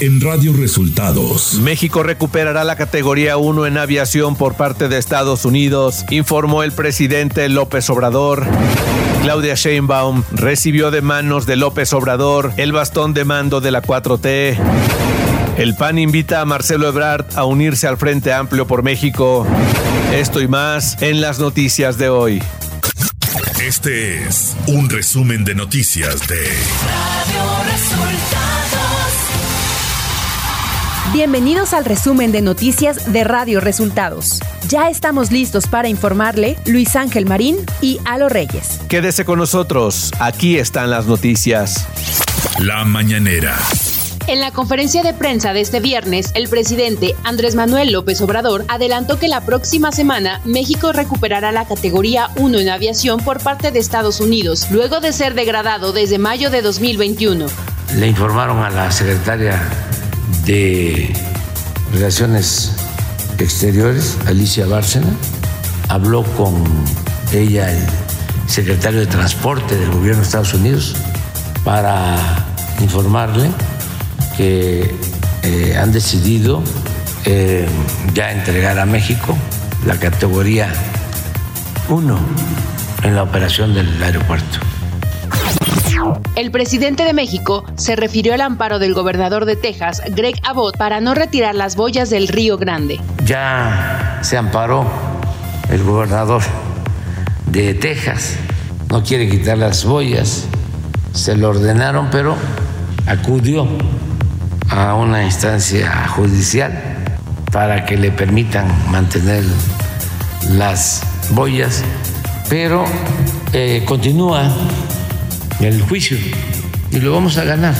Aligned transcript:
en 0.00 0.20
Radio 0.20 0.54
Resultados. 0.54 1.54
México 1.60 2.02
recuperará 2.02 2.64
la 2.64 2.76
categoría 2.76 3.36
1 3.36 3.66
en 3.66 3.76
aviación 3.76 4.34
por 4.34 4.54
parte 4.54 4.88
de 4.88 4.98
Estados 4.98 5.44
Unidos, 5.44 6.04
informó 6.10 6.62
el 6.62 6.72
presidente 6.72 7.48
López 7.48 7.90
Obrador. 7.90 8.46
Claudia 9.22 9.54
Sheinbaum 9.54 10.22
recibió 10.32 10.90
de 10.90 11.02
manos 11.02 11.44
de 11.44 11.56
López 11.56 11.92
Obrador 11.92 12.52
el 12.56 12.72
bastón 12.72 13.12
de 13.12 13.24
mando 13.24 13.60
de 13.60 13.70
la 13.70 13.82
4T. 13.82 14.56
El 15.58 15.76
PAN 15.76 15.98
invita 15.98 16.40
a 16.40 16.46
Marcelo 16.46 16.88
Ebrard 16.88 17.26
a 17.36 17.44
unirse 17.44 17.86
al 17.86 17.98
Frente 17.98 18.32
Amplio 18.32 18.66
por 18.66 18.82
México. 18.82 19.46
Esto 20.14 20.40
y 20.40 20.48
más 20.48 21.00
en 21.02 21.20
las 21.20 21.38
noticias 21.38 21.98
de 21.98 22.08
hoy. 22.08 22.42
Este 23.62 24.24
es 24.24 24.56
un 24.66 24.88
resumen 24.88 25.44
de 25.44 25.54
noticias 25.54 26.26
de 26.26 26.40
Radio 26.40 27.70
Resultados. 27.70 28.59
Bienvenidos 31.12 31.74
al 31.74 31.84
resumen 31.84 32.30
de 32.30 32.40
noticias 32.40 33.12
de 33.12 33.24
Radio 33.24 33.58
Resultados. 33.58 34.38
Ya 34.68 34.88
estamos 34.88 35.32
listos 35.32 35.66
para 35.66 35.88
informarle 35.88 36.56
Luis 36.66 36.94
Ángel 36.94 37.26
Marín 37.26 37.56
y 37.80 37.98
Alo 38.04 38.28
Reyes. 38.28 38.78
Quédese 38.88 39.24
con 39.24 39.40
nosotros, 39.40 40.12
aquí 40.20 40.56
están 40.56 40.88
las 40.88 41.06
noticias. 41.06 41.88
La 42.60 42.84
mañanera. 42.84 43.58
En 44.28 44.38
la 44.38 44.52
conferencia 44.52 45.02
de 45.02 45.12
prensa 45.12 45.52
de 45.52 45.62
este 45.62 45.80
viernes, 45.80 46.30
el 46.36 46.48
presidente 46.48 47.16
Andrés 47.24 47.56
Manuel 47.56 47.90
López 47.90 48.20
Obrador 48.20 48.64
adelantó 48.68 49.18
que 49.18 49.26
la 49.26 49.40
próxima 49.40 49.90
semana 49.90 50.40
México 50.44 50.92
recuperará 50.92 51.50
la 51.50 51.66
categoría 51.66 52.30
1 52.36 52.56
en 52.60 52.68
aviación 52.68 53.18
por 53.18 53.42
parte 53.42 53.72
de 53.72 53.80
Estados 53.80 54.20
Unidos, 54.20 54.68
luego 54.70 55.00
de 55.00 55.12
ser 55.12 55.34
degradado 55.34 55.92
desde 55.92 56.18
mayo 56.18 56.50
de 56.50 56.62
2021. 56.62 57.46
Le 57.96 58.06
informaron 58.06 58.62
a 58.62 58.70
la 58.70 58.92
secretaria 58.92 59.60
de 60.44 61.12
Relaciones 61.92 62.72
Exteriores, 63.38 64.18
Alicia 64.26 64.66
Bárcena, 64.66 65.08
habló 65.88 66.22
con 66.22 66.62
ella 67.32 67.70
el 67.70 67.86
secretario 68.46 69.00
de 69.00 69.06
Transporte 69.06 69.76
del 69.76 69.90
gobierno 69.90 70.20
de 70.20 70.26
Estados 70.26 70.54
Unidos 70.54 70.94
para 71.64 72.16
informarle 72.80 73.50
que 74.36 74.94
eh, 75.42 75.76
han 75.76 75.92
decidido 75.92 76.62
eh, 77.24 77.66
ya 78.14 78.32
entregar 78.32 78.78
a 78.78 78.86
México 78.86 79.36
la 79.86 79.96
categoría 79.98 80.72
1 81.88 82.18
en 83.02 83.14
la 83.14 83.22
operación 83.22 83.74
del 83.74 84.02
aeropuerto. 84.02 84.69
El 86.36 86.50
presidente 86.50 87.04
de 87.04 87.12
México 87.12 87.64
se 87.76 87.96
refirió 87.96 88.34
al 88.34 88.40
amparo 88.40 88.78
del 88.78 88.94
gobernador 88.94 89.44
de 89.44 89.56
Texas, 89.56 90.00
Greg 90.14 90.40
Abbott, 90.44 90.76
para 90.76 91.00
no 91.00 91.14
retirar 91.14 91.54
las 91.54 91.76
boyas 91.76 92.08
del 92.08 92.28
Río 92.28 92.56
Grande. 92.56 93.00
Ya 93.24 94.20
se 94.22 94.36
amparó 94.36 94.86
el 95.70 95.82
gobernador 95.82 96.42
de 97.46 97.74
Texas, 97.74 98.36
no 98.88 99.02
quiere 99.02 99.28
quitar 99.28 99.58
las 99.58 99.84
boyas, 99.84 100.46
se 101.12 101.36
lo 101.36 101.50
ordenaron, 101.50 102.08
pero 102.10 102.36
acudió 103.06 103.66
a 104.68 104.94
una 104.94 105.24
instancia 105.24 106.06
judicial 106.08 106.72
para 107.50 107.84
que 107.84 107.96
le 107.96 108.12
permitan 108.12 108.66
mantener 108.90 109.42
las 110.52 111.02
boyas, 111.30 111.82
pero 112.48 112.84
eh, 113.52 113.84
continúa 113.86 114.48
el 115.60 115.82
juicio 115.82 116.16
y 116.90 117.00
lo 117.00 117.12
vamos 117.12 117.38
a 117.38 117.44
ganar. 117.44 117.74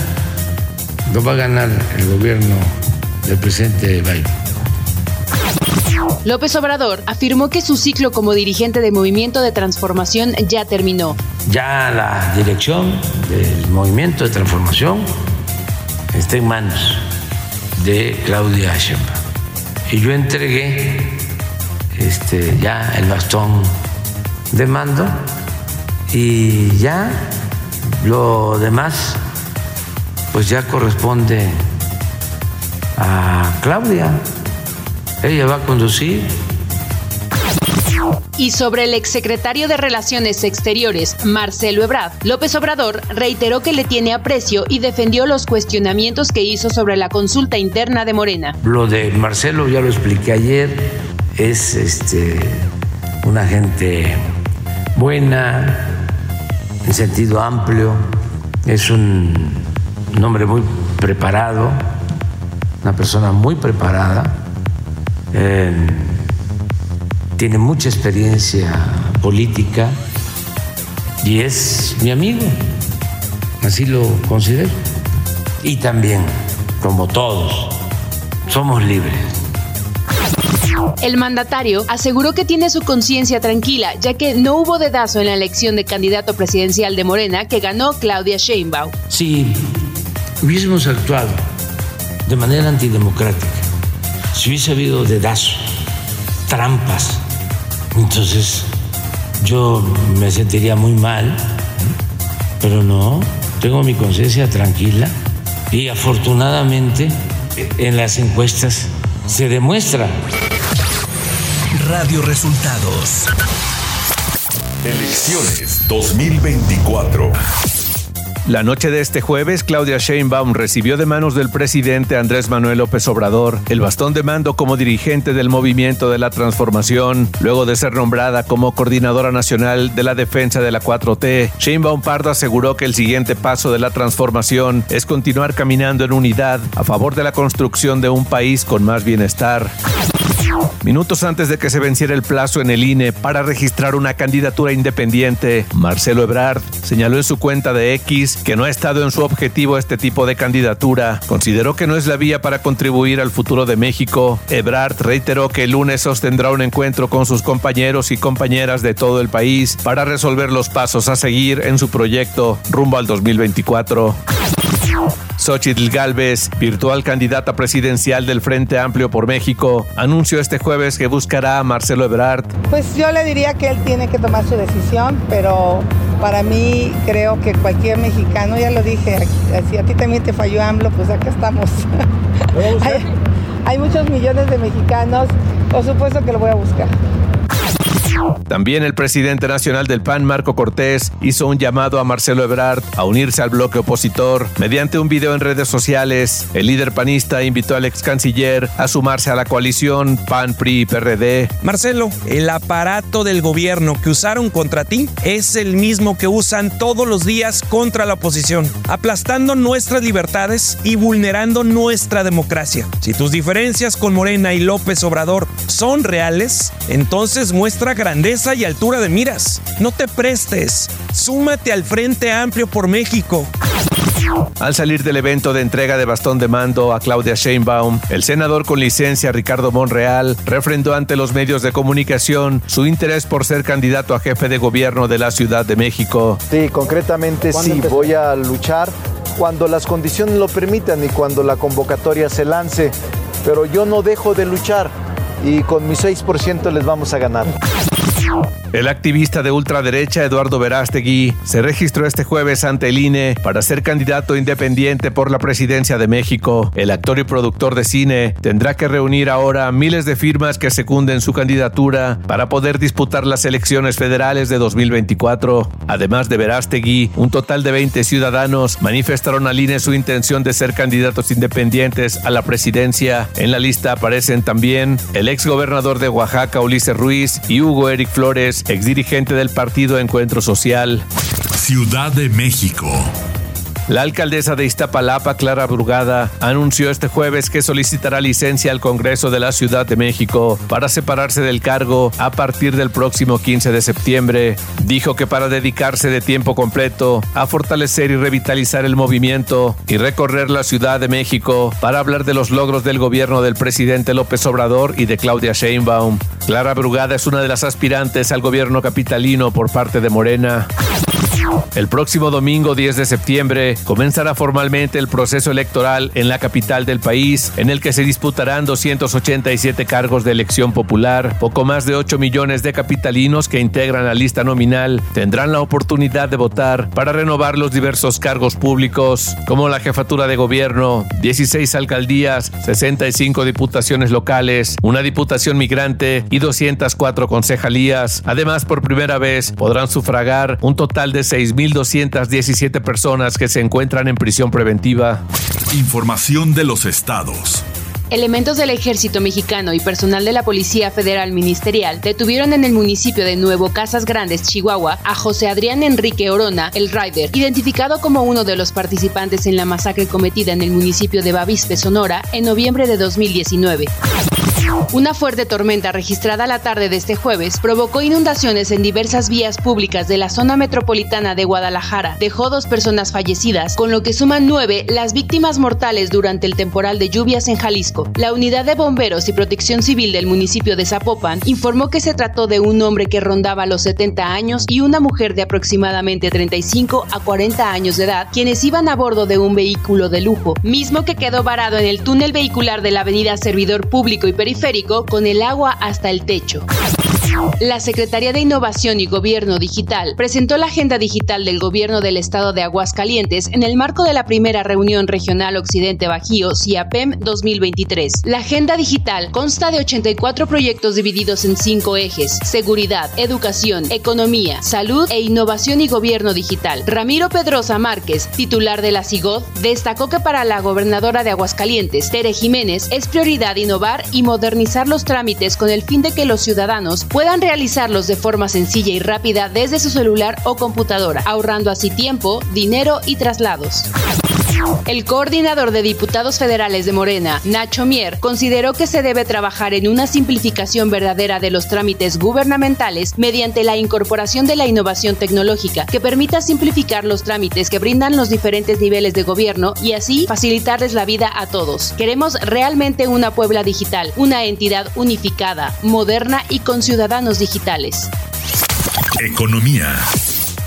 Lo 1.13 1.23
va 1.23 1.33
a 1.33 1.35
ganar 1.35 1.69
el 1.97 2.07
gobierno 2.07 2.55
del 3.27 3.37
presidente 3.37 4.01
Biden. 4.01 4.23
López 6.23 6.55
Obrador 6.55 7.01
afirmó 7.07 7.49
que 7.49 7.61
su 7.61 7.77
ciclo 7.77 8.11
como 8.11 8.33
dirigente 8.33 8.79
de 8.79 8.91
Movimiento 8.91 9.41
de 9.41 9.51
Transformación 9.51 10.33
ya 10.47 10.65
terminó. 10.65 11.15
Ya 11.49 11.91
la 11.91 12.33
dirección 12.35 12.93
del 13.29 13.67
Movimiento 13.71 14.23
de 14.23 14.29
Transformación 14.29 14.99
está 16.13 16.37
en 16.37 16.47
manos 16.47 16.97
de 17.83 18.19
Claudia 18.25 18.77
Sheinbaum. 18.77 19.09
Y 19.91 19.99
yo 19.99 20.11
entregué 20.11 20.97
este, 21.97 22.57
ya 22.61 22.93
el 22.97 23.09
bastón 23.09 23.63
de 24.51 24.67
mando 24.67 25.05
y 26.13 26.77
ya 26.77 27.09
lo 28.05 28.57
demás 28.59 29.15
pues 30.33 30.47
ya 30.49 30.65
corresponde 30.67 31.49
a 32.97 33.51
Claudia. 33.61 34.11
Ella 35.23 35.45
va 35.45 35.55
a 35.55 35.59
conducir 35.59 36.21
y 38.41 38.49
sobre 38.49 38.85
el 38.85 38.95
exsecretario 38.95 39.67
de 39.67 39.77
Relaciones 39.77 40.43
Exteriores, 40.43 41.25
Marcelo 41.25 41.83
Ebrard, 41.83 42.11
López 42.23 42.55
Obrador 42.55 43.01
reiteró 43.09 43.61
que 43.61 43.71
le 43.71 43.83
tiene 43.83 44.13
aprecio 44.13 44.65
y 44.67 44.79
defendió 44.79 45.27
los 45.27 45.45
cuestionamientos 45.45 46.31
que 46.31 46.41
hizo 46.41 46.71
sobre 46.71 46.97
la 46.97 47.09
consulta 47.09 47.59
interna 47.59 48.03
de 48.03 48.13
Morena. 48.13 48.55
Lo 48.63 48.87
de 48.87 49.11
Marcelo 49.11 49.67
ya 49.67 49.81
lo 49.81 49.87
expliqué 49.87 50.31
ayer, 50.31 50.75
es 51.37 51.75
este 51.75 52.39
una 53.25 53.45
gente 53.45 54.15
buena, 54.95 55.90
en 56.85 56.93
sentido 56.93 57.41
amplio, 57.41 57.93
es 58.65 58.89
un, 58.89 59.33
hombre 60.23 60.45
muy 60.45 60.61
preparado, 60.97 61.69
una 62.83 62.95
persona 62.95 63.31
muy 63.31 63.55
preparada. 63.55 64.23
Eh, 65.33 65.87
tiene 67.37 67.57
mucha 67.57 67.89
experiencia 67.89 68.71
política 69.21 69.89
y 71.23 71.39
es 71.39 71.95
mi 72.01 72.11
amigo, 72.11 72.45
así 73.63 73.85
lo 73.85 74.03
considero. 74.27 74.69
Y 75.63 75.77
también, 75.77 76.23
como 76.81 77.07
todos, 77.07 77.69
somos 78.47 78.83
libres. 78.83 79.40
El 81.01 81.17
mandatario 81.17 81.85
aseguró 81.87 82.33
que 82.33 82.45
tiene 82.45 82.69
su 82.69 82.81
conciencia 82.81 83.39
tranquila, 83.39 83.93
ya 83.99 84.13
que 84.13 84.35
no 84.35 84.55
hubo 84.57 84.79
dedazo 84.79 85.19
en 85.19 85.27
la 85.27 85.33
elección 85.33 85.75
de 85.75 85.85
candidato 85.85 86.35
presidencial 86.35 86.95
de 86.95 87.03
Morena 87.03 87.47
que 87.47 87.59
ganó 87.59 87.93
Claudia 87.93 88.37
Sheinbaum. 88.37 88.91
Si 89.07 89.53
hubiésemos 90.41 90.87
actuado 90.87 91.29
de 92.27 92.35
manera 92.35 92.69
antidemocrática, 92.69 93.47
si 94.33 94.49
hubiese 94.49 94.71
habido 94.71 95.03
dedazo, 95.03 95.51
trampas, 96.47 97.19
entonces 97.95 98.63
yo 99.43 99.81
me 100.19 100.31
sentiría 100.31 100.75
muy 100.75 100.93
mal, 100.93 101.35
pero 102.61 102.83
no, 102.83 103.19
tengo 103.59 103.83
mi 103.83 103.93
conciencia 103.93 104.49
tranquila 104.49 105.07
y 105.71 105.87
afortunadamente 105.87 107.09
en 107.77 107.97
las 107.97 108.17
encuestas 108.17 108.87
se 109.27 109.49
demuestra. 109.49 110.07
Radio 111.79 112.21
Resultados. 112.21 113.27
Elecciones 114.83 115.87
2024. 115.87 117.31
La 118.47 118.63
noche 118.63 118.91
de 118.91 118.99
este 118.99 119.21
jueves, 119.21 119.63
Claudia 119.63 119.97
Sheinbaum 119.97 120.53
recibió 120.53 120.97
de 120.97 121.05
manos 121.05 121.33
del 121.33 121.49
presidente 121.49 122.17
Andrés 122.17 122.49
Manuel 122.49 122.79
López 122.79 123.07
Obrador 123.07 123.59
el 123.69 123.79
bastón 123.79 124.13
de 124.13 124.21
mando 124.21 124.55
como 124.55 124.75
dirigente 124.75 125.33
del 125.33 125.47
Movimiento 125.47 126.09
de 126.09 126.17
la 126.17 126.29
Transformación, 126.29 127.29
luego 127.39 127.65
de 127.65 127.77
ser 127.77 127.93
nombrada 127.93 128.43
como 128.43 128.73
coordinadora 128.75 129.31
nacional 129.31 129.95
de 129.95 130.03
la 130.03 130.13
defensa 130.13 130.59
de 130.59 130.71
la 130.71 130.81
4T. 130.81 131.51
Sheinbaum 131.57 132.01
Pardo 132.01 132.31
aseguró 132.31 132.75
que 132.75 132.83
el 132.83 132.95
siguiente 132.95 133.37
paso 133.37 133.71
de 133.71 133.79
la 133.79 133.91
transformación 133.91 134.83
es 134.89 135.05
continuar 135.05 135.53
caminando 135.53 136.03
en 136.03 136.11
unidad 136.11 136.59
a 136.75 136.83
favor 136.83 137.15
de 137.15 137.23
la 137.23 137.31
construcción 137.31 138.01
de 138.01 138.09
un 138.09 138.25
país 138.25 138.65
con 138.65 138.83
más 138.83 139.05
bienestar. 139.05 139.71
Minutos 140.83 141.23
antes 141.23 141.47
de 141.47 141.57
que 141.57 141.69
se 141.69 141.79
venciera 141.79 142.13
el 142.13 142.23
plazo 142.23 142.59
en 142.61 142.71
el 142.71 142.83
INE 142.83 143.13
para 143.13 143.43
registrar 143.43 143.95
una 143.95 144.15
candidatura 144.15 144.73
independiente, 144.73 145.65
Marcelo 145.75 146.23
Ebrard 146.23 146.61
señaló 146.83 147.17
en 147.17 147.23
su 147.23 147.37
cuenta 147.37 147.73
de 147.73 147.93
X 147.93 148.37
que 148.43 148.55
no 148.55 148.63
ha 148.63 148.69
estado 148.69 149.03
en 149.03 149.11
su 149.11 149.23
objetivo 149.23 149.77
este 149.77 149.97
tipo 149.97 150.25
de 150.25 150.35
candidatura. 150.35 151.19
Consideró 151.27 151.75
que 151.75 151.87
no 151.87 151.95
es 151.95 152.07
la 152.07 152.17
vía 152.17 152.41
para 152.41 152.61
contribuir 152.61 153.21
al 153.21 153.31
futuro 153.31 153.65
de 153.65 153.75
México. 153.75 154.39
Ebrard 154.49 154.99
reiteró 155.01 155.49
que 155.49 155.65
el 155.65 155.71
lunes 155.71 156.01
sostendrá 156.01 156.51
un 156.51 156.61
encuentro 156.61 157.09
con 157.09 157.25
sus 157.25 157.41
compañeros 157.41 158.11
y 158.11 158.17
compañeras 158.17 158.81
de 158.81 158.93
todo 158.93 159.21
el 159.21 159.29
país 159.29 159.77
para 159.83 160.05
resolver 160.05 160.51
los 160.51 160.69
pasos 160.69 161.09
a 161.09 161.15
seguir 161.15 161.61
en 161.63 161.77
su 161.77 161.89
proyecto 161.89 162.57
rumbo 162.71 162.97
al 162.97 163.07
2024. 163.07 164.15
Xochitl 165.37 165.89
Galvez, 165.89 166.49
virtual 166.59 167.03
candidata 167.03 167.53
presidencial 167.53 168.25
del 168.25 168.41
Frente 168.41 168.77
Amplio 168.77 169.09
por 169.09 169.27
México, 169.27 169.85
anunció 169.95 170.39
este 170.39 170.59
jueves 170.59 170.97
que 170.97 171.07
buscará 171.07 171.59
a 171.59 171.63
Marcelo 171.63 172.05
Ebrard. 172.05 172.45
Pues 172.69 172.95
yo 172.95 173.11
le 173.11 173.23
diría 173.23 173.53
que 173.55 173.69
él 173.69 173.83
tiene 173.83 174.07
que 174.07 174.19
tomar 174.19 174.45
su 174.45 174.55
decisión, 174.55 175.19
pero 175.29 175.81
Para 176.21 176.43
mí 176.43 176.93
creo 177.07 177.39
que 177.41 177.51
cualquier 177.53 177.97
mexicano, 177.97 178.55
ya 178.55 178.69
lo 178.69 178.83
dije, 178.83 179.27
si 179.71 179.77
a 179.77 179.83
ti 179.83 179.95
también 179.95 180.21
te 180.21 180.33
falló 180.33 180.61
AMLO, 180.61 180.91
pues 180.91 181.09
acá 181.09 181.29
estamos. 181.29 181.67
hay, 182.81 183.03
hay 183.65 183.77
muchos 183.79 184.07
millones 184.07 184.47
de 184.47 184.59
mexicanos, 184.59 185.27
por 185.71 185.83
supuesto 185.83 186.23
que 186.23 186.31
lo 186.31 186.37
voy 186.37 186.51
a 186.51 186.53
buscar. 186.53 186.87
También 188.47 188.83
el 188.83 188.93
presidente 188.93 189.47
nacional 189.47 189.87
del 189.87 190.01
PAN, 190.01 190.25
Marco 190.25 190.55
Cortés, 190.55 191.11
hizo 191.21 191.47
un 191.47 191.57
llamado 191.57 191.99
a 191.99 192.03
Marcelo 192.03 192.43
Ebrard 192.43 192.83
a 192.95 193.03
unirse 193.03 193.41
al 193.41 193.49
bloque 193.49 193.79
opositor. 193.79 194.47
Mediante 194.57 194.99
un 194.99 195.09
video 195.09 195.33
en 195.33 195.39
redes 195.39 195.67
sociales, 195.67 196.47
el 196.53 196.67
líder 196.67 196.91
panista 196.91 197.43
invitó 197.43 197.75
al 197.75 197.85
ex 197.85 198.01
canciller 198.03 198.69
a 198.77 198.87
sumarse 198.87 199.29
a 199.29 199.35
la 199.35 199.45
coalición 199.45 200.17
PAN, 200.27 200.53
PRI 200.53 200.85
PRD. 200.85 201.49
Marcelo, 201.63 202.09
el 202.27 202.49
aparato 202.49 203.23
del 203.23 203.41
gobierno 203.41 203.99
que 204.01 204.09
usaron 204.09 204.49
contra 204.49 204.85
ti 204.85 205.09
es 205.23 205.55
el 205.55 205.75
mismo 205.75 206.17
que 206.17 206.27
usan 206.27 206.77
todos 206.77 207.07
los 207.07 207.25
días 207.25 207.61
contra 207.61 208.05
la 208.05 208.13
oposición, 208.13 208.69
aplastando 208.87 209.55
nuestras 209.55 210.03
libertades 210.03 210.77
y 210.83 210.95
vulnerando 210.95 211.63
nuestra 211.63 212.23
democracia. 212.23 212.87
Si 212.99 213.13
tus 213.13 213.31
diferencias 213.31 213.97
con 213.97 214.13
Morena 214.13 214.53
y 214.53 214.59
López 214.59 215.03
Obrador 215.03 215.47
son 215.67 216.03
reales, 216.03 216.71
entonces 216.89 217.53
muestra 217.53 217.80
grandeza 217.89 218.53
y 218.53 218.63
altura 218.63 218.99
de 218.99 219.09
miras. 219.09 219.61
No 219.79 219.91
te 219.91 220.07
prestes. 220.07 220.87
Súmate 221.13 221.73
al 221.73 221.83
Frente 221.83 222.31
Amplio 222.31 222.67
por 222.67 222.87
México. 222.87 223.47
Al 224.59 224.75
salir 224.75 225.03
del 225.03 225.17
evento 225.17 225.51
de 225.51 225.61
entrega 225.61 225.97
de 225.97 226.05
bastón 226.05 226.37
de 226.37 226.47
mando 226.47 226.93
a 226.93 226.99
Claudia 226.99 227.33
Sheinbaum, 227.35 227.99
el 228.09 228.23
senador 228.23 228.65
con 228.65 228.79
licencia 228.79 229.31
Ricardo 229.31 229.71
Monreal 229.71 230.37
refrendó 230.45 230.93
ante 230.93 231.15
los 231.15 231.33
medios 231.33 231.63
de 231.63 231.71
comunicación 231.71 232.61
su 232.67 232.85
interés 232.85 233.25
por 233.25 233.45
ser 233.45 233.63
candidato 233.63 234.13
a 234.13 234.19
jefe 234.19 234.47
de 234.47 234.57
gobierno 234.57 235.07
de 235.07 235.17
la 235.17 235.31
Ciudad 235.31 235.65
de 235.65 235.75
México. 235.75 236.37
Sí, 236.49 236.69
concretamente 236.69 237.51
sí, 237.51 237.81
voy 237.89 238.13
a 238.13 238.35
luchar 238.35 238.89
cuando 239.37 239.67
las 239.67 239.85
condiciones 239.85 240.35
lo 240.35 240.47
permitan 240.47 241.03
y 241.03 241.07
cuando 241.09 241.41
la 241.41 241.55
convocatoria 241.55 242.29
se 242.29 242.45
lance, 242.45 242.91
pero 243.43 243.65
yo 243.65 243.85
no 243.85 244.03
dejo 244.03 244.35
de 244.35 244.45
luchar 244.45 245.10
y 245.43 245.63
con 245.63 245.87
mi 245.87 245.95
6% 245.95 246.71
les 246.71 246.85
vamos 246.85 247.13
a 247.13 247.17
ganar. 247.17 247.47
El 248.73 248.87
activista 248.87 249.43
de 249.43 249.51
ultraderecha 249.51 250.23
Eduardo 250.23 250.57
Verástegui 250.57 251.33
se 251.43 251.61
registró 251.61 252.05
este 252.05 252.23
jueves 252.23 252.63
ante 252.63 252.87
el 252.87 252.99
INE 252.99 253.35
para 253.43 253.61
ser 253.61 253.83
candidato 253.83 254.37
independiente 254.37 255.11
por 255.11 255.29
la 255.29 255.39
presidencia 255.39 255.97
de 255.97 256.07
México. 256.07 256.71
El 256.75 256.89
actor 256.91 257.19
y 257.19 257.25
productor 257.25 257.75
de 257.75 257.83
cine 257.83 258.33
tendrá 258.39 258.75
que 258.75 258.87
reunir 258.87 259.29
ahora 259.29 259.69
miles 259.73 260.05
de 260.05 260.15
firmas 260.15 260.57
que 260.57 260.71
secunden 260.71 261.19
su 261.19 261.33
candidatura 261.33 262.19
para 262.27 262.47
poder 262.47 262.79
disputar 262.79 263.27
las 263.27 263.43
elecciones 263.43 263.97
federales 263.97 264.47
de 264.47 264.57
2024. 264.57 265.69
Además 265.87 266.29
de 266.29 266.37
Verástegui, 266.37 267.11
un 267.17 267.29
total 267.29 267.63
de 267.63 267.71
20 267.73 268.05
ciudadanos 268.05 268.81
manifestaron 268.81 269.47
al 269.47 269.59
INE 269.59 269.81
su 269.81 269.93
intención 269.93 270.43
de 270.43 270.53
ser 270.53 270.73
candidatos 270.73 271.29
independientes 271.31 272.23
a 272.23 272.29
la 272.29 272.41
presidencia. 272.43 273.27
En 273.35 273.51
la 273.51 273.59
lista 273.59 273.91
aparecen 273.91 274.43
también 274.43 274.97
el 275.13 275.27
ex 275.27 275.45
gobernador 275.45 275.99
de 275.99 276.07
Oaxaca, 276.07 276.61
Ulises 276.61 276.95
Ruiz, 276.95 277.41
y 277.49 277.59
Hugo 277.59 277.89
Eric 277.89 278.07
Flores, 278.07 278.60
exdirigente 278.67 279.33
del 279.33 279.49
partido 279.49 279.99
Encuentro 279.99 280.41
Social. 280.41 281.03
Ciudad 281.55 282.11
de 282.11 282.29
México. 282.29 282.91
La 283.87 284.03
alcaldesa 284.03 284.55
de 284.55 284.65
Iztapalapa, 284.65 285.35
Clara 285.35 285.65
Brugada, 285.67 286.29
anunció 286.39 286.89
este 286.89 287.07
jueves 287.07 287.49
que 287.49 287.61
solicitará 287.61 288.21
licencia 288.21 288.71
al 288.71 288.79
Congreso 288.79 289.31
de 289.31 289.39
la 289.39 289.51
Ciudad 289.51 289.85
de 289.85 289.95
México 289.95 290.57
para 290.69 290.87
separarse 290.87 291.41
del 291.41 291.61
cargo 291.61 292.11
a 292.17 292.31
partir 292.31 292.75
del 292.75 292.89
próximo 292.89 293.39
15 293.39 293.71
de 293.71 293.81
septiembre. 293.81 294.55
Dijo 294.83 295.15
que 295.15 295.27
para 295.27 295.49
dedicarse 295.49 296.09
de 296.09 296.21
tiempo 296.21 296.55
completo 296.55 297.21
a 297.33 297.47
fortalecer 297.47 298.11
y 298.11 298.15
revitalizar 298.15 298.85
el 298.85 298.95
movimiento 298.95 299.75
y 299.87 299.97
recorrer 299.97 300.49
la 300.49 300.63
Ciudad 300.63 300.99
de 300.99 301.07
México 301.07 301.73
para 301.81 301.99
hablar 301.99 302.23
de 302.23 302.33
los 302.33 302.51
logros 302.51 302.83
del 302.83 302.99
gobierno 302.99 303.41
del 303.41 303.55
presidente 303.55 304.13
López 304.13 304.45
Obrador 304.45 304.95
y 304.97 305.05
de 305.05 305.17
Claudia 305.17 305.53
Sheinbaum. 305.53 306.19
Clara 306.45 306.73
Brugada 306.73 307.15
es 307.15 307.27
una 307.27 307.41
de 307.41 307.47
las 307.47 307.63
aspirantes 307.63 308.31
al 308.31 308.41
gobierno 308.41 308.81
capitalino 308.81 309.51
por 309.51 309.71
parte 309.71 310.01
de 310.01 310.09
Morena. 310.09 310.67
El 311.75 311.87
próximo 311.87 312.31
domingo 312.31 312.75
10 312.75 312.97
de 312.97 313.05
septiembre 313.05 313.75
comenzará 313.85 314.35
formalmente 314.35 314.99
el 314.99 315.07
proceso 315.07 315.51
electoral 315.51 316.11
en 316.15 316.27
la 316.27 316.37
capital 316.37 316.85
del 316.85 316.99
país, 316.99 317.53
en 317.55 317.69
el 317.69 317.79
que 317.79 317.93
se 317.93 318.03
disputarán 318.03 318.65
287 318.65 319.85
cargos 319.85 320.25
de 320.25 320.31
elección 320.31 320.73
popular. 320.73 321.37
Poco 321.39 321.63
más 321.63 321.85
de 321.85 321.95
8 321.95 322.19
millones 322.19 322.61
de 322.61 322.73
capitalinos 322.73 323.47
que 323.47 323.59
integran 323.59 324.05
la 324.05 324.13
lista 324.13 324.43
nominal 324.43 325.01
tendrán 325.13 325.53
la 325.53 325.61
oportunidad 325.61 326.27
de 326.27 326.37
votar 326.37 326.89
para 326.89 327.13
renovar 327.13 327.57
los 327.57 327.71
diversos 327.71 328.19
cargos 328.19 328.55
públicos, 328.55 329.35
como 329.47 329.69
la 329.69 329.79
jefatura 329.79 330.27
de 330.27 330.35
gobierno, 330.35 331.05
16 331.21 331.73
alcaldías, 331.75 332.51
65 332.65 333.45
diputaciones 333.45 334.11
locales, 334.11 334.75
una 334.81 335.01
diputación 335.01 335.57
migrante 335.57 336.25
y 336.29 336.39
204 336.39 337.27
concejalías. 337.27 338.23
Además, 338.25 338.65
por 338.65 338.81
primera 338.81 339.17
vez 339.17 339.53
podrán 339.53 339.87
sufragar 339.87 340.57
un 340.61 340.75
total 340.75 341.13
de 341.13 341.23
6.217 341.41 342.81
personas 342.81 343.37
que 343.37 343.47
se 343.47 343.59
encuentran 343.59 344.07
en 344.07 344.15
prisión 344.15 344.51
preventiva. 344.51 345.23
Información 345.73 346.53
de 346.53 346.63
los 346.63 346.85
estados. 346.85 347.63
Elementos 348.11 348.57
del 348.57 348.71
ejército 348.71 349.21
mexicano 349.21 349.73
y 349.73 349.79
personal 349.79 350.25
de 350.25 350.33
la 350.33 350.43
Policía 350.43 350.91
Federal 350.91 351.31
Ministerial 351.31 352.01
detuvieron 352.01 352.51
en 352.51 352.65
el 352.65 352.73
municipio 352.73 353.23
de 353.23 353.37
Nuevo 353.37 353.71
Casas 353.71 354.03
Grandes, 354.03 354.43
Chihuahua, 354.43 354.99
a 355.05 355.15
José 355.15 355.47
Adrián 355.47 355.81
Enrique 355.81 356.29
Orona, 356.29 356.71
el 356.75 356.89
Rider, 356.89 357.29
identificado 357.33 358.01
como 358.01 358.23
uno 358.23 358.43
de 358.43 358.57
los 358.57 358.73
participantes 358.73 359.45
en 359.45 359.55
la 359.55 359.63
masacre 359.63 360.07
cometida 360.07 360.51
en 360.51 360.61
el 360.61 360.71
municipio 360.71 361.23
de 361.23 361.31
Bavispe, 361.31 361.77
Sonora, 361.77 362.21
en 362.33 362.43
noviembre 362.43 362.85
de 362.85 362.97
2019. 362.97 363.85
Una 364.93 365.13
fuerte 365.13 365.45
tormenta 365.45 365.91
registrada 365.91 366.47
la 366.47 366.59
tarde 366.59 366.89
de 366.89 366.97
este 366.97 367.15
jueves 367.15 367.59
provocó 367.61 368.01
inundaciones 368.01 368.71
en 368.71 368.81
diversas 368.81 369.29
vías 369.29 369.57
públicas 369.57 370.09
de 370.09 370.17
la 370.17 370.29
zona 370.29 370.57
metropolitana 370.57 371.33
de 371.33 371.45
Guadalajara. 371.45 372.17
Dejó 372.19 372.49
dos 372.49 372.67
personas 372.67 373.13
fallecidas, 373.13 373.75
con 373.77 373.91
lo 373.91 374.03
que 374.03 374.11
suman 374.11 374.47
nueve 374.47 374.85
las 374.89 375.13
víctimas 375.13 375.59
mortales 375.59 376.09
durante 376.09 376.45
el 376.47 376.55
temporal 376.55 376.99
de 376.99 377.09
lluvias 377.09 377.47
en 377.47 377.55
Jalisco. 377.55 378.09
La 378.15 378.33
unidad 378.33 378.65
de 378.65 378.75
bomberos 378.75 379.29
y 379.29 379.33
protección 379.33 379.81
civil 379.81 380.11
del 380.11 380.25
municipio 380.25 380.75
de 380.75 380.85
Zapopan 380.85 381.39
informó 381.45 381.89
que 381.89 382.01
se 382.01 382.13
trató 382.13 382.47
de 382.47 382.59
un 382.59 382.81
hombre 382.81 383.05
que 383.05 383.19
rondaba 383.19 383.65
los 383.65 383.83
70 383.83 384.33
años 384.33 384.65
y 384.67 384.81
una 384.81 384.99
mujer 384.99 385.35
de 385.35 385.43
aproximadamente 385.43 386.29
35 386.29 387.07
a 387.11 387.19
40 387.19 387.71
años 387.71 387.97
de 387.97 388.05
edad, 388.05 388.27
quienes 388.33 388.63
iban 388.63 388.89
a 388.89 388.95
bordo 388.95 389.25
de 389.25 389.37
un 389.37 389.55
vehículo 389.55 390.09
de 390.09 390.21
lujo, 390.21 390.55
mismo 390.63 391.05
que 391.05 391.15
quedó 391.15 391.43
varado 391.43 391.77
en 391.77 391.85
el 391.85 392.01
túnel 392.01 392.33
vehicular 392.33 392.81
de 392.81 392.91
la 392.91 393.01
avenida 393.01 393.37
Servidor 393.37 393.89
Público 393.89 394.27
y 394.27 394.33
Periférico 394.33 394.70
con 395.09 395.27
el 395.27 395.41
agua 395.41 395.71
hasta 395.71 396.09
el 396.09 396.23
techo. 396.23 396.65
La 397.59 397.79
Secretaría 397.79 398.33
de 398.33 398.39
Innovación 398.39 398.99
y 398.99 399.05
Gobierno 399.05 399.59
Digital 399.59 400.15
presentó 400.17 400.57
la 400.57 400.65
Agenda 400.65 400.97
Digital 400.97 401.45
del 401.45 401.59
Gobierno 401.59 402.01
del 402.01 402.17
Estado 402.17 402.53
de 402.53 402.63
Aguascalientes 402.63 403.47
en 403.47 403.63
el 403.63 403.75
marco 403.75 404.03
de 404.03 404.13
la 404.13 404.25
primera 404.25 404.63
reunión 404.63 405.07
regional 405.07 405.57
Occidente 405.57 406.07
Bajío, 406.07 406.55
CIAPEM 406.55 407.19
2023. 407.19 408.23
La 408.25 408.39
Agenda 408.39 408.77
Digital 408.77 409.31
consta 409.31 409.69
de 409.69 409.79
84 409.79 410.47
proyectos 410.47 410.95
divididos 410.95 411.45
en 411.45 411.55
cinco 411.55 411.97
ejes, 411.97 412.39
seguridad, 412.43 413.09
educación, 413.17 413.91
economía, 413.91 414.61
salud 414.63 415.07
e 415.11 415.21
innovación 415.21 415.81
y 415.81 415.87
gobierno 415.87 416.33
digital. 416.33 416.83
Ramiro 416.87 417.29
Pedrosa 417.29 417.77
Márquez, 417.77 418.27
titular 418.35 418.81
de 418.81 418.91
la 418.91 419.03
CIGOD, 419.03 419.43
destacó 419.61 420.09
que 420.09 420.19
para 420.19 420.43
la 420.45 420.61
gobernadora 420.61 421.23
de 421.23 421.29
Aguascalientes, 421.29 422.09
Tere 422.09 422.33
Jiménez, 422.33 422.89
es 422.91 423.07
prioridad 423.07 423.55
innovar 423.55 424.03
y 424.11 424.23
modernizar 424.23 424.87
los 424.87 425.05
trámites 425.05 425.57
con 425.57 425.69
el 425.69 425.83
fin 425.83 426.01
de 426.01 426.11
que 426.11 426.25
los 426.25 426.41
ciudadanos 426.41 427.00
puedan 427.05 427.41
realizarlos 427.41 428.07
de 428.07 428.15
forma 428.15 428.47
sencilla 428.47 428.93
y 428.93 428.99
rápida 428.99 429.49
desde 429.49 429.79
su 429.79 429.89
celular 429.89 430.37
o 430.43 430.55
computadora, 430.55 431.21
ahorrando 431.25 431.71
así 431.71 431.89
tiempo, 431.89 432.39
dinero 432.53 432.99
y 433.05 433.15
traslados. 433.15 433.83
El 434.85 435.05
coordinador 435.05 435.71
de 435.71 435.81
diputados 435.81 436.37
federales 436.37 436.85
de 436.85 436.91
Morena, 436.91 437.41
Nacho 437.43 437.85
Mier, 437.85 438.19
consideró 438.19 438.73
que 438.73 438.87
se 438.87 439.01
debe 439.01 439.25
trabajar 439.25 439.73
en 439.73 439.87
una 439.87 440.07
simplificación 440.07 440.89
verdadera 440.89 441.39
de 441.39 441.51
los 441.51 441.67
trámites 441.67 442.17
gubernamentales 442.19 443.17
mediante 443.17 443.63
la 443.63 443.77
incorporación 443.77 444.47
de 444.47 444.55
la 444.55 444.67
innovación 444.67 445.15
tecnológica 445.15 445.85
que 445.85 445.99
permita 445.99 446.41
simplificar 446.41 447.05
los 447.05 447.23
trámites 447.23 447.69
que 447.69 447.79
brindan 447.79 448.17
los 448.17 448.29
diferentes 448.29 448.79
niveles 448.79 449.13
de 449.13 449.23
gobierno 449.23 449.73
y 449.81 449.93
así 449.93 450.25
facilitarles 450.27 450.93
la 450.93 451.05
vida 451.05 451.31
a 451.33 451.47
todos. 451.47 451.93
Queremos 451.93 452.33
realmente 452.41 453.07
una 453.07 453.31
Puebla 453.31 453.63
digital, 453.63 454.11
una 454.17 454.45
entidad 454.45 454.91
unificada, 454.95 455.73
moderna 455.83 456.43
y 456.49 456.59
con 456.59 456.81
ciudadanos 456.81 457.39
digitales. 457.39 458.09
Economía. 459.19 459.95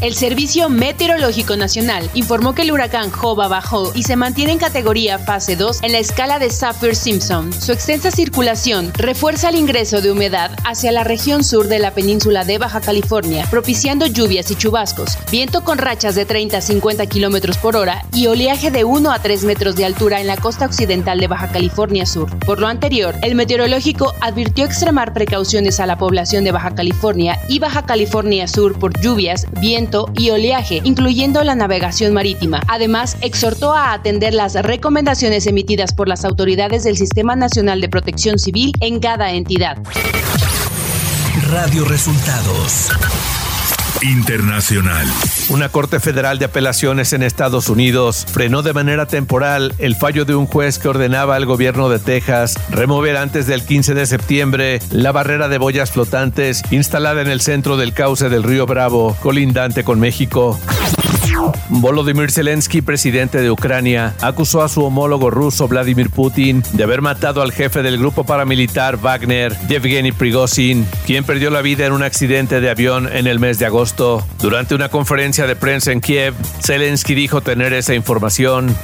El 0.00 0.14
Servicio 0.14 0.68
Meteorológico 0.68 1.56
Nacional 1.56 2.08
informó 2.14 2.54
que 2.54 2.62
el 2.62 2.70
huracán 2.70 3.10
Jova 3.10 3.48
bajó 3.48 3.90
y 3.96 4.04
se 4.04 4.14
mantiene 4.14 4.52
en 4.52 4.58
categoría 4.58 5.18
fase 5.18 5.56
2 5.56 5.82
en 5.82 5.90
la 5.90 5.98
escala 5.98 6.38
de 6.38 6.50
Saffir-Simpson. 6.50 7.52
Su 7.52 7.72
extensa 7.72 8.12
circulación 8.12 8.92
refuerza 8.94 9.48
el 9.48 9.56
ingreso 9.56 10.00
de 10.00 10.12
humedad 10.12 10.52
hacia 10.64 10.92
la 10.92 11.02
región 11.02 11.42
sur 11.42 11.66
de 11.66 11.80
la 11.80 11.94
península 11.94 12.44
de 12.44 12.58
Baja 12.58 12.80
California, 12.80 13.44
propiciando 13.50 14.06
lluvias 14.06 14.48
y 14.52 14.54
chubascos, 14.54 15.18
viento 15.32 15.64
con 15.64 15.78
rachas 15.78 16.14
de 16.14 16.24
30 16.24 16.58
a 16.58 16.60
50 16.60 17.04
kilómetros 17.06 17.58
por 17.58 17.74
hora 17.74 18.04
y 18.12 18.28
oleaje 18.28 18.70
de 18.70 18.84
1 18.84 19.10
a 19.10 19.18
3 19.20 19.42
metros 19.44 19.74
de 19.74 19.84
altura 19.84 20.20
en 20.20 20.28
la 20.28 20.36
costa 20.36 20.66
occidental 20.66 21.18
de 21.18 21.26
Baja 21.26 21.50
California 21.50 22.06
Sur. 22.06 22.38
Por 22.46 22.60
lo 22.60 22.68
anterior, 22.68 23.16
el 23.22 23.34
meteorológico 23.34 24.14
advirtió 24.20 24.64
extremar 24.64 25.12
precauciones 25.12 25.80
a 25.80 25.86
la 25.86 25.98
población 25.98 26.44
de 26.44 26.52
Baja 26.52 26.76
California 26.76 27.40
y 27.48 27.58
Baja 27.58 27.84
California 27.84 28.46
Sur 28.46 28.78
por 28.78 28.96
lluvias, 29.00 29.44
y 30.14 30.30
oleaje, 30.30 30.80
incluyendo 30.84 31.42
la 31.44 31.54
navegación 31.54 32.12
marítima. 32.12 32.60
Además, 32.68 33.16
exhortó 33.20 33.72
a 33.72 33.92
atender 33.92 34.34
las 34.34 34.54
recomendaciones 34.54 35.46
emitidas 35.46 35.94
por 35.94 36.08
las 36.08 36.24
autoridades 36.24 36.84
del 36.84 36.96
Sistema 36.96 37.36
Nacional 37.36 37.80
de 37.80 37.88
Protección 37.88 38.38
Civil 38.38 38.72
en 38.80 39.00
cada 39.00 39.32
entidad. 39.32 39.78
Radio 41.50 41.84
Resultados. 41.84 42.90
Internacional. 44.02 45.06
Una 45.48 45.68
Corte 45.68 45.98
Federal 45.98 46.38
de 46.38 46.44
Apelaciones 46.44 47.12
en 47.12 47.22
Estados 47.22 47.68
Unidos 47.68 48.26
frenó 48.30 48.62
de 48.62 48.72
manera 48.72 49.06
temporal 49.06 49.74
el 49.78 49.96
fallo 49.96 50.24
de 50.24 50.34
un 50.34 50.46
juez 50.46 50.78
que 50.78 50.88
ordenaba 50.88 51.36
al 51.36 51.46
gobierno 51.46 51.88
de 51.88 51.98
Texas 51.98 52.54
remover 52.70 53.16
antes 53.16 53.46
del 53.46 53.64
15 53.64 53.94
de 53.94 54.06
septiembre 54.06 54.80
la 54.90 55.12
barrera 55.12 55.48
de 55.48 55.58
boyas 55.58 55.90
flotantes 55.90 56.62
instalada 56.70 57.22
en 57.22 57.28
el 57.28 57.40
centro 57.40 57.76
del 57.76 57.92
cauce 57.92 58.28
del 58.28 58.42
río 58.42 58.66
Bravo, 58.66 59.16
colindante 59.20 59.84
con 59.84 59.98
México. 60.00 60.58
Volodymyr 61.68 62.30
Zelensky, 62.30 62.82
presidente 62.82 63.40
de 63.40 63.50
Ucrania, 63.50 64.14
acusó 64.20 64.62
a 64.62 64.68
su 64.68 64.84
homólogo 64.84 65.30
ruso 65.30 65.68
Vladimir 65.68 66.10
Putin 66.10 66.62
de 66.72 66.82
haber 66.84 67.02
matado 67.02 67.42
al 67.42 67.52
jefe 67.52 67.82
del 67.82 67.98
grupo 67.98 68.24
paramilitar 68.24 68.96
Wagner, 68.96 69.56
Yevgeny 69.68 70.12
Prigozhin, 70.12 70.86
quien 71.06 71.24
perdió 71.24 71.50
la 71.50 71.62
vida 71.62 71.86
en 71.86 71.92
un 71.92 72.02
accidente 72.02 72.60
de 72.60 72.70
avión 72.70 73.08
en 73.12 73.26
el 73.26 73.38
mes 73.38 73.58
de 73.58 73.66
agosto. 73.66 74.26
Durante 74.40 74.74
una 74.74 74.88
conferencia 74.88 75.46
de 75.46 75.56
prensa 75.56 75.92
en 75.92 76.00
Kiev, 76.00 76.34
Zelensky 76.62 77.14
dijo 77.14 77.40
tener 77.40 77.72
esa 77.72 77.94
información. 77.94 78.74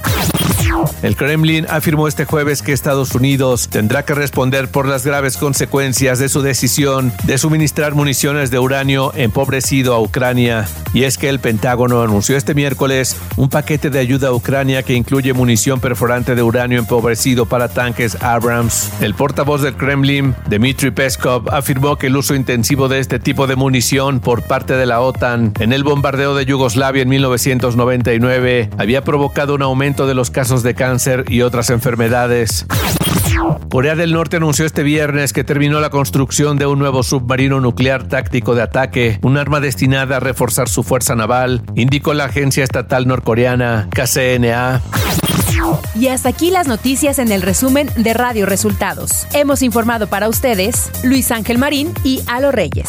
El 1.02 1.16
Kremlin 1.16 1.66
afirmó 1.68 2.08
este 2.08 2.24
jueves 2.24 2.62
que 2.62 2.72
Estados 2.72 3.14
Unidos 3.14 3.68
tendrá 3.68 4.04
que 4.04 4.14
responder 4.14 4.68
por 4.68 4.88
las 4.88 5.04
graves 5.04 5.36
consecuencias 5.36 6.18
de 6.18 6.28
su 6.28 6.40
decisión 6.40 7.12
de 7.24 7.38
suministrar 7.38 7.94
municiones 7.94 8.50
de 8.50 8.58
uranio 8.58 9.12
empobrecido 9.14 9.94
a 9.94 10.00
Ucrania. 10.00 10.66
Y 10.94 11.04
es 11.04 11.18
que 11.18 11.28
el 11.28 11.40
Pentágono 11.40 12.02
anunció 12.02 12.36
este 12.36 12.54
miércoles 12.54 13.16
un 13.36 13.48
paquete 13.48 13.90
de 13.90 13.98
ayuda 13.98 14.28
a 14.28 14.32
Ucrania 14.32 14.82
que 14.82 14.94
incluye 14.94 15.32
munición 15.32 15.80
perforante 15.80 16.34
de 16.34 16.42
uranio 16.42 16.78
empobrecido 16.78 17.46
para 17.46 17.68
tanques 17.68 18.22
Abrams. 18.22 18.90
El 19.00 19.14
portavoz 19.14 19.60
del 19.62 19.76
Kremlin, 19.76 20.34
Dmitry 20.48 20.90
Peskov, 20.90 21.50
afirmó 21.52 21.96
que 21.96 22.06
el 22.06 22.16
uso 22.16 22.34
intensivo 22.34 22.88
de 22.88 23.00
este 23.00 23.18
tipo 23.18 23.46
de 23.46 23.56
munición 23.56 24.20
por 24.20 24.42
parte 24.42 24.74
de 24.74 24.86
la 24.86 25.00
OTAN 25.00 25.52
en 25.58 25.72
el 25.72 25.84
bombardeo 25.84 26.34
de 26.34 26.46
Yugoslavia 26.46 27.02
en 27.02 27.08
1999 27.08 28.70
había 28.78 29.02
provocado 29.02 29.54
un 29.54 29.62
aumento 29.62 30.06
de 30.06 30.14
los 30.14 30.30
casos 30.30 30.53
de 30.62 30.74
cáncer 30.74 31.24
y 31.28 31.42
otras 31.42 31.70
enfermedades. 31.70 32.66
Corea 33.70 33.94
del 33.96 34.12
Norte 34.12 34.36
anunció 34.36 34.64
este 34.64 34.82
viernes 34.82 35.32
que 35.32 35.44
terminó 35.44 35.80
la 35.80 35.90
construcción 35.90 36.56
de 36.56 36.66
un 36.66 36.78
nuevo 36.78 37.02
submarino 37.02 37.60
nuclear 37.60 38.06
táctico 38.06 38.54
de 38.54 38.62
ataque, 38.62 39.18
un 39.22 39.36
arma 39.36 39.60
destinada 39.60 40.16
a 40.18 40.20
reforzar 40.20 40.68
su 40.68 40.82
fuerza 40.82 41.14
naval, 41.14 41.62
indicó 41.74 42.14
la 42.14 42.24
agencia 42.24 42.64
estatal 42.64 43.06
norcoreana 43.06 43.88
KCNA. 43.90 44.82
Y 45.94 46.08
hasta 46.08 46.28
aquí 46.28 46.50
las 46.50 46.68
noticias 46.68 47.18
en 47.18 47.32
el 47.32 47.42
resumen 47.42 47.88
de 47.96 48.14
Radio 48.14 48.46
Resultados. 48.46 49.26
Hemos 49.34 49.62
informado 49.62 50.06
para 50.06 50.28
ustedes 50.28 50.90
Luis 51.02 51.30
Ángel 51.30 51.58
Marín 51.58 51.92
y 52.04 52.22
Alo 52.26 52.52
Reyes. 52.52 52.88